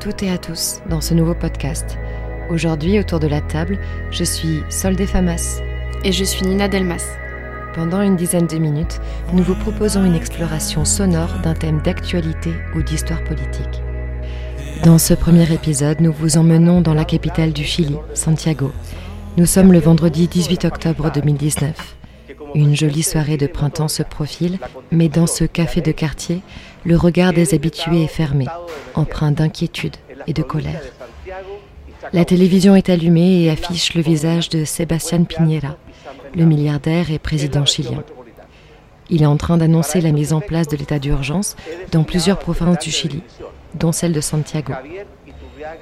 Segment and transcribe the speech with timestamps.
[0.00, 1.98] Toutes et à tous dans ce nouveau podcast.
[2.48, 3.78] Aujourd'hui, autour de la table,
[4.10, 5.60] je suis Solde Famas.
[6.04, 7.04] Et je suis Nina Delmas.
[7.74, 8.98] Pendant une dizaine de minutes,
[9.34, 13.82] nous vous proposons une exploration sonore d'un thème d'actualité ou d'histoire politique.
[14.84, 18.72] Dans ce premier épisode, nous vous emmenons dans la capitale du Chili, Santiago.
[19.36, 21.99] Nous sommes le vendredi 18 octobre 2019.
[22.54, 24.58] Une jolie soirée de printemps se profile,
[24.90, 26.42] mais dans ce café de quartier,
[26.84, 28.46] le regard des habitués est fermé,
[28.94, 30.82] empreint d'inquiétude et de colère.
[32.12, 35.76] La télévision est allumée et affiche le visage de Sébastien Piñera,
[36.34, 38.02] le milliardaire et président chilien.
[39.10, 41.56] Il est en train d'annoncer la mise en place de l'état d'urgence
[41.92, 43.22] dans plusieurs provinces du Chili,
[43.74, 44.72] dont celle de Santiago.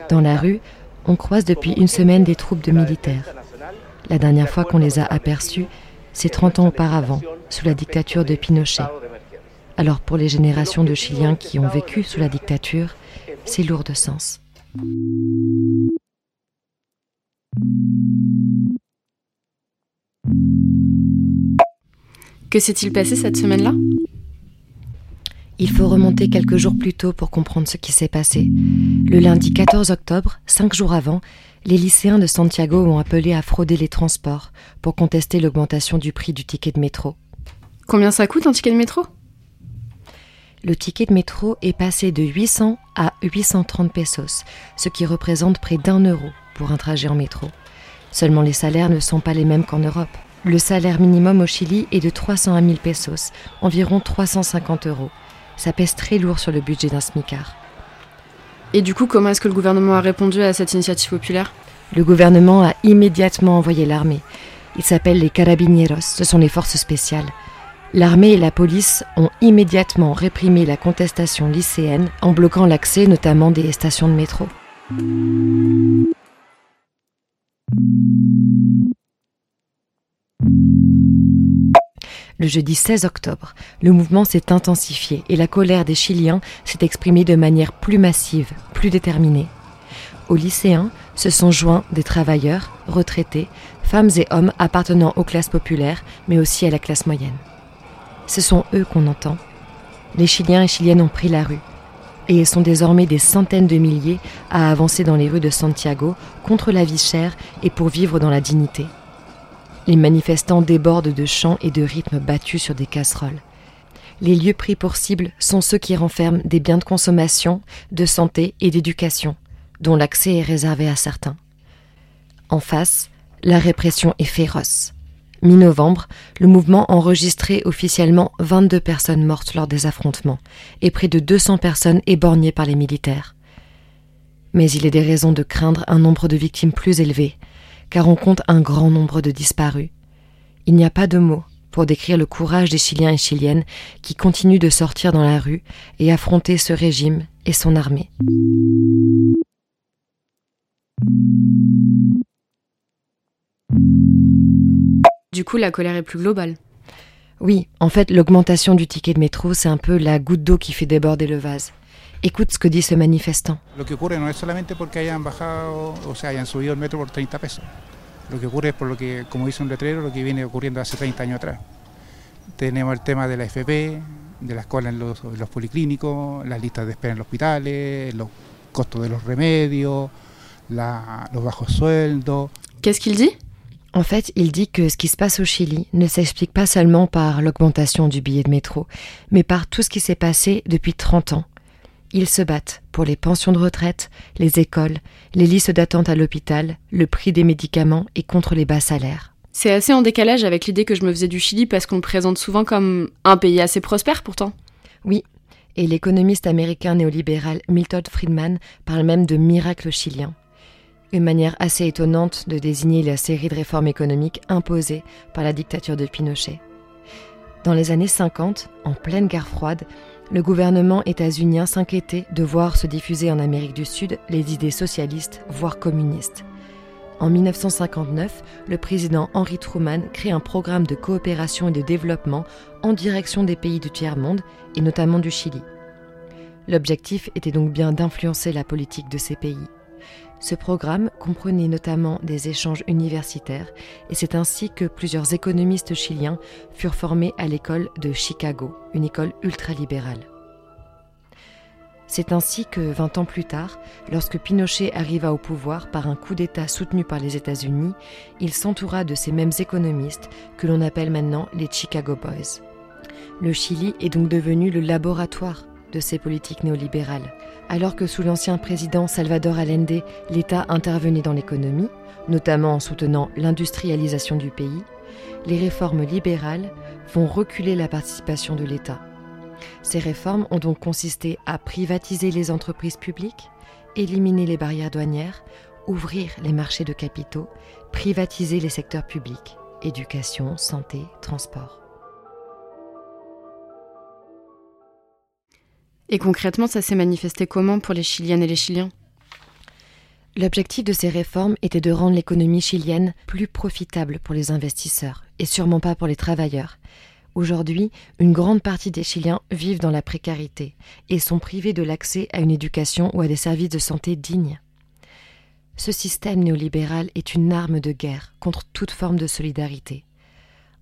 [0.08, 0.60] Dans la rue,
[1.06, 3.34] on croise depuis une semaine des troupes de militaires.
[4.10, 5.66] La dernière fois qu'on les a aperçus,
[6.18, 8.82] c'est 30 ans auparavant, sous la dictature de Pinochet.
[9.76, 12.96] Alors pour les générations de Chiliens qui ont vécu sous la dictature,
[13.44, 14.40] c'est lourd de sens.
[22.50, 23.74] Que s'est-il passé cette semaine-là?
[25.60, 28.50] Il faut remonter quelques jours plus tôt pour comprendre ce qui s'est passé.
[29.06, 31.20] Le lundi 14 octobre, cinq jours avant,
[31.64, 36.32] les lycéens de Santiago ont appelé à frauder les transports pour contester l'augmentation du prix
[36.32, 37.16] du ticket de métro.
[37.86, 39.06] Combien ça coûte un ticket de métro?
[40.64, 44.44] Le ticket de métro est passé de 800 à 830 pesos,
[44.76, 47.48] ce qui représente près d'un euro pour un trajet en métro.
[48.10, 50.08] Seulement les salaires ne sont pas les mêmes qu'en Europe.
[50.44, 55.10] Le salaire minimum au Chili est de 300 à 1000 pesos, environ 350 euros.
[55.56, 57.56] Ça pèse très lourd sur le budget d'un smicard.
[58.74, 61.52] Et du coup, comment est-ce que le gouvernement a répondu à cette initiative populaire?
[61.96, 64.20] Le gouvernement a immédiatement envoyé l'armée.
[64.76, 67.24] Ils s'appellent les carabineros, ce sont les forces spéciales.
[67.94, 73.72] L'armée et la police ont immédiatement réprimé la contestation lycéenne en bloquant l'accès notamment des
[73.72, 74.46] stations de métro.
[82.40, 87.24] Le jeudi 16 octobre, le mouvement s'est intensifié et la colère des Chiliens s'est exprimée
[87.24, 89.48] de manière plus massive, plus déterminée.
[90.28, 93.48] Aux lycéens se sont joints des travailleurs, retraités,
[93.82, 97.36] femmes et hommes appartenant aux classes populaires, mais aussi à la classe moyenne.
[98.28, 99.36] Ce sont eux qu'on entend.
[100.16, 101.58] Les Chiliens et Chiliennes ont pris la rue,
[102.28, 106.70] et sont désormais des centaines de milliers à avancer dans les rues de Santiago contre
[106.70, 108.86] la vie chère et pour vivre dans la dignité.
[109.88, 113.40] Les manifestants débordent de chants et de rythmes battus sur des casseroles.
[114.20, 118.54] Les lieux pris pour cible sont ceux qui renferment des biens de consommation, de santé
[118.60, 119.34] et d'éducation,
[119.80, 121.38] dont l'accès est réservé à certains.
[122.50, 123.08] En face,
[123.42, 124.92] la répression est féroce.
[125.40, 126.06] Mi-novembre,
[126.38, 130.38] le mouvement enregistrait officiellement 22 personnes mortes lors des affrontements
[130.82, 133.36] et près de 200 personnes éborgnées par les militaires.
[134.52, 137.38] Mais il est des raisons de craindre un nombre de victimes plus élevé,
[137.90, 139.90] car on compte un grand nombre de disparus.
[140.66, 143.64] Il n'y a pas de mots pour décrire le courage des Chiliens et Chiliennes
[144.02, 145.62] qui continuent de sortir dans la rue
[145.98, 148.10] et affronter ce régime et son armée.
[155.32, 156.56] Du coup, la colère est plus globale.
[157.40, 160.72] Oui, en fait, l'augmentation du ticket de métro, c'est un peu la goutte d'eau qui
[160.72, 161.72] fait déborder le vase.
[162.22, 163.58] Écoute ce que dit ce manifestant.
[163.76, 166.98] Lo que ocurre no es solamente porque hayan bajado, o sea, hayan subido el metro
[166.98, 167.64] por 30 pesos.
[168.30, 170.80] Lo que ocurre es por lo que, como dice un letrero, lo que viene ocurriendo
[170.80, 171.60] hace 30 años atrás.
[172.56, 174.02] Tenemos el tema de la FP,
[174.40, 178.28] de las colas en los, los policlínicos, las listas de espera en los hospitales, los
[178.72, 180.10] costos de los remedios,
[180.68, 182.50] la, los bajos sueldos.
[182.82, 183.36] Qu'est-ce qu'il dit?
[183.94, 187.06] En fait, il dit que ce qui se passe au Chili ne s'explique pas seulement
[187.06, 188.86] par l'augmentation du billet de métro,
[189.30, 191.44] mais par tout ce qui s'est passé depuis 30 ans.
[192.12, 194.98] Ils se battent pour les pensions de retraite, les écoles,
[195.34, 199.34] les listes d'attente à l'hôpital, le prix des médicaments et contre les bas salaires.
[199.52, 202.00] C'est assez en décalage avec l'idée que je me faisais du Chili parce qu'on le
[202.00, 204.52] présente souvent comme un pays assez prospère pourtant.
[205.04, 205.24] Oui,
[205.76, 210.34] et l'économiste américain néolibéral Milton Friedman parle même de miracle chilien.
[211.12, 215.02] Une manière assez étonnante de désigner la série de réformes économiques imposées
[215.34, 216.60] par la dictature de Pinochet.
[217.64, 219.84] Dans les années 50, en pleine guerre froide,
[220.30, 225.42] le gouvernement états-unien s'inquiétait de voir se diffuser en Amérique du Sud les idées socialistes,
[225.48, 226.44] voire communistes.
[227.20, 232.44] En 1959, le président Henry Truman crée un programme de coopération et de développement
[232.82, 234.42] en direction des pays du tiers-monde,
[234.76, 235.62] et notamment du Chili.
[236.68, 239.66] L'objectif était donc bien d'influencer la politique de ces pays.
[240.40, 243.68] Ce programme comprenait notamment des échanges universitaires
[244.08, 246.38] et c'est ainsi que plusieurs économistes chiliens
[246.72, 250.20] furent formés à l'école de Chicago, une école ultralibérale.
[252.06, 253.78] C'est ainsi que, 20 ans plus tard,
[254.10, 257.92] lorsque Pinochet arriva au pouvoir par un coup d'État soutenu par les États-Unis,
[258.40, 262.62] il s'entoura de ces mêmes économistes que l'on appelle maintenant les Chicago Boys.
[263.42, 267.32] Le Chili est donc devenu le laboratoire de ces politiques néolibérales.
[267.68, 271.88] Alors que sous l'ancien président Salvador Allende, l'État intervenait dans l'économie,
[272.28, 274.82] notamment en soutenant l'industrialisation du pays,
[275.46, 276.70] les réformes libérales
[277.12, 279.00] vont reculer la participation de l'État
[279.82, 283.50] ces réformes ont donc consisté à privatiser les entreprises publiques,
[283.96, 285.44] éliminer les barrières douanières,
[285.86, 287.48] ouvrir les marchés de capitaux,
[287.92, 291.80] privatiser les secteurs publics, éducation, santé, transport.
[296.08, 298.90] Et concrètement, ça s'est manifesté comment pour les Chiliennes et les Chiliens?
[300.36, 305.46] L'objectif de ces réformes était de rendre l'économie chilienne plus profitable pour les investisseurs, et
[305.46, 306.78] sûrement pas pour les travailleurs,
[307.38, 310.74] Aujourd'hui, une grande partie des Chiliens vivent dans la précarité
[311.08, 314.60] et sont privés de l'accès à une éducation ou à des services de santé dignes.
[315.76, 320.04] Ce système néolibéral est une arme de guerre contre toute forme de solidarité.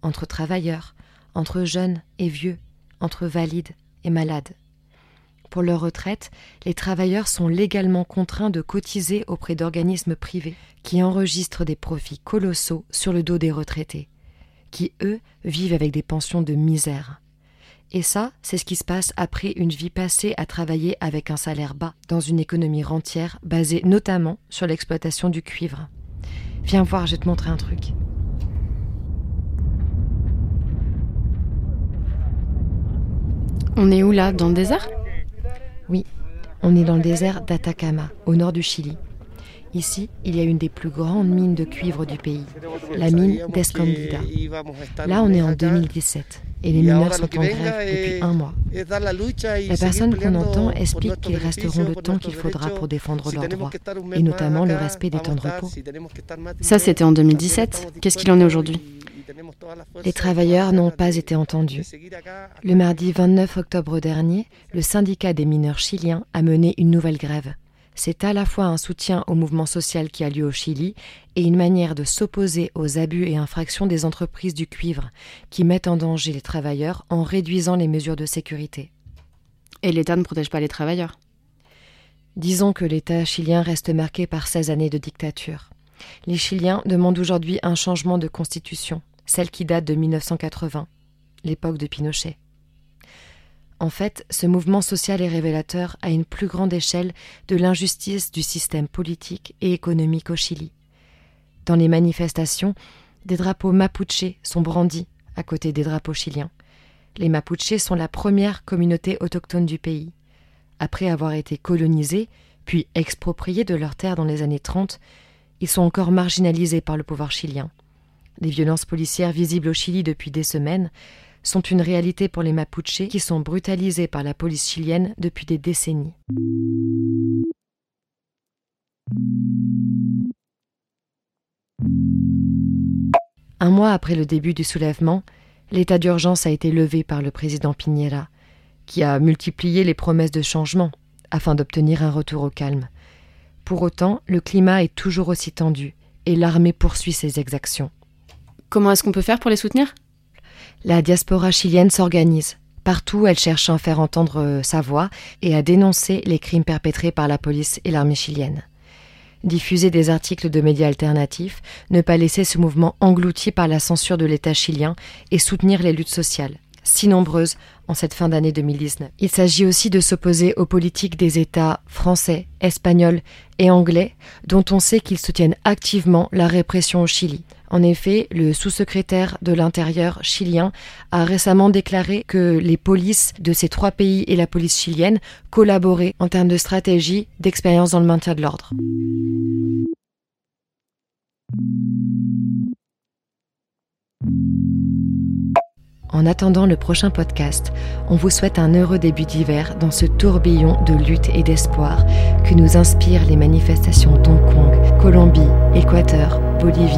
[0.01, 0.95] Entre travailleurs,
[1.35, 2.57] entre jeunes et vieux,
[3.01, 3.75] entre valides
[4.05, 4.55] et malades.
[5.57, 6.31] Pour leur retraite,
[6.67, 12.85] les travailleurs sont légalement contraints de cotiser auprès d'organismes privés qui enregistrent des profits colossaux
[12.91, 14.11] sur le dos des retraités
[14.71, 17.23] qui, eux, vivent avec des pensions de misère.
[17.91, 21.39] Et ça, c'est ce qui se passe après une vie passée à travailler avec un
[21.39, 25.89] salaire bas, dans une économie rentière basée notamment sur l'exploitation du cuivre.
[26.65, 27.95] Viens voir, je vais te montrer un truc.
[33.79, 34.33] On est où là?
[34.33, 34.87] Dans le désert?
[35.89, 36.05] Oui,
[36.63, 38.97] on est dans le désert d'Atacama, au nord du Chili.
[39.75, 42.45] Ici, il y a une des plus grandes mines de cuivre du pays,
[42.97, 44.19] la mine d'Escondida.
[45.07, 48.55] Là, on est en 2017 et les mineurs sont en grève depuis un mois.
[48.73, 53.71] La personne qu'on entend explique qu'ils resteront le temps qu'il faudra pour défendre leurs droits,
[54.15, 55.71] et notamment le respect des temps de repos.
[56.63, 57.99] Ça, c'était en 2017.
[58.01, 58.81] Qu'est-ce qu'il en est aujourd'hui?
[60.05, 61.83] Les travailleurs n'ont pas été entendus.
[62.63, 67.55] Le mardi 29 octobre dernier, le syndicat des mineurs chiliens a mené une nouvelle grève
[67.97, 70.95] c'est à la fois un soutien au mouvement social qui a lieu au Chili
[71.35, 75.11] et une manière de s'opposer aux abus et infractions des entreprises du cuivre
[75.51, 78.93] qui mettent en danger les travailleurs en réduisant les mesures de sécurité.
[79.83, 81.19] Et l'État ne protège pas les travailleurs
[82.37, 85.71] Disons que l'État chilien reste marqué par 16 années de dictature.
[86.27, 90.87] Les Chiliens demandent aujourd'hui un changement de constitution, celle qui date de 1980,
[91.45, 92.39] l'époque de Pinochet.
[93.79, 97.13] En fait, ce mouvement social est révélateur à une plus grande échelle
[97.49, 100.73] de l'injustice du système politique et économique au Chili.
[101.67, 102.75] Dans les manifestations,
[103.27, 105.07] des drapeaux mapuches sont brandis
[105.37, 106.51] à côté des drapeaux chiliens.
[107.19, 110.13] Les Mapuches sont la première communauté autochtone du pays.
[110.79, 112.29] Après avoir été colonisés,
[112.65, 115.01] puis expropriés de leurs terres dans les années 30,
[115.61, 117.71] ils sont encore marginalisés par le pouvoir chilien.
[118.41, 120.91] Les violences policières visibles au Chili depuis des semaines
[121.43, 125.59] sont une réalité pour les Mapuches qui sont brutalisés par la police chilienne depuis des
[125.59, 126.13] décennies.
[133.61, 135.23] Un mois après le début du soulèvement,
[135.71, 138.29] l'état d'urgence a été levé par le président Piñera,
[138.87, 140.91] qui a multiplié les promesses de changement
[141.31, 142.89] afin d'obtenir un retour au calme.
[143.65, 145.95] Pour autant, le climat est toujours aussi tendu
[146.27, 147.91] et l'armée poursuit ses exactions.
[148.69, 149.95] Comment est-ce qu'on peut faire pour les soutenir?
[150.85, 152.57] La diaspora chilienne s'organise.
[152.85, 155.11] Partout, elle cherche à faire entendre euh, sa voix
[155.43, 158.63] et à dénoncer les crimes perpétrés par la police et l'armée chilienne.
[159.45, 164.19] Diffuser des articles de médias alternatifs, ne pas laisser ce mouvement englouti par la censure
[164.19, 164.97] de l'État chilien
[165.31, 167.57] et soutenir les luttes sociales, si nombreuses
[167.89, 169.11] en cette fin d'année 2019.
[169.19, 173.21] Il s'agit aussi de s'opposer aux politiques des États français, espagnols
[173.59, 174.15] et anglais,
[174.47, 177.45] dont on sait qu'ils soutiennent activement la répression au Chili.
[177.69, 180.73] En effet, le sous-secrétaire de l'Intérieur chilien
[181.11, 185.19] a récemment déclaré que les polices de ces trois pays et la police chilienne
[185.51, 188.71] collaboraient en termes de stratégie, d'expérience dans le maintien de l'ordre.
[196.17, 197.75] En attendant le prochain podcast,
[198.09, 202.07] on vous souhaite un heureux début d'hiver dans ce tourbillon de lutte et d'espoir
[202.43, 205.43] que nous inspirent les manifestations d'Hong Kong, Colombie,
[205.75, 206.97] Équateur, Bolivie,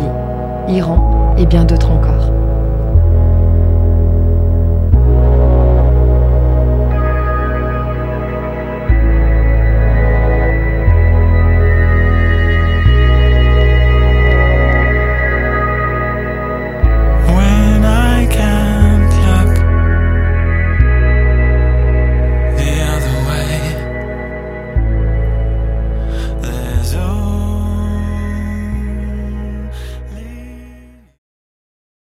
[0.68, 2.37] Iran et bien d'autres encore.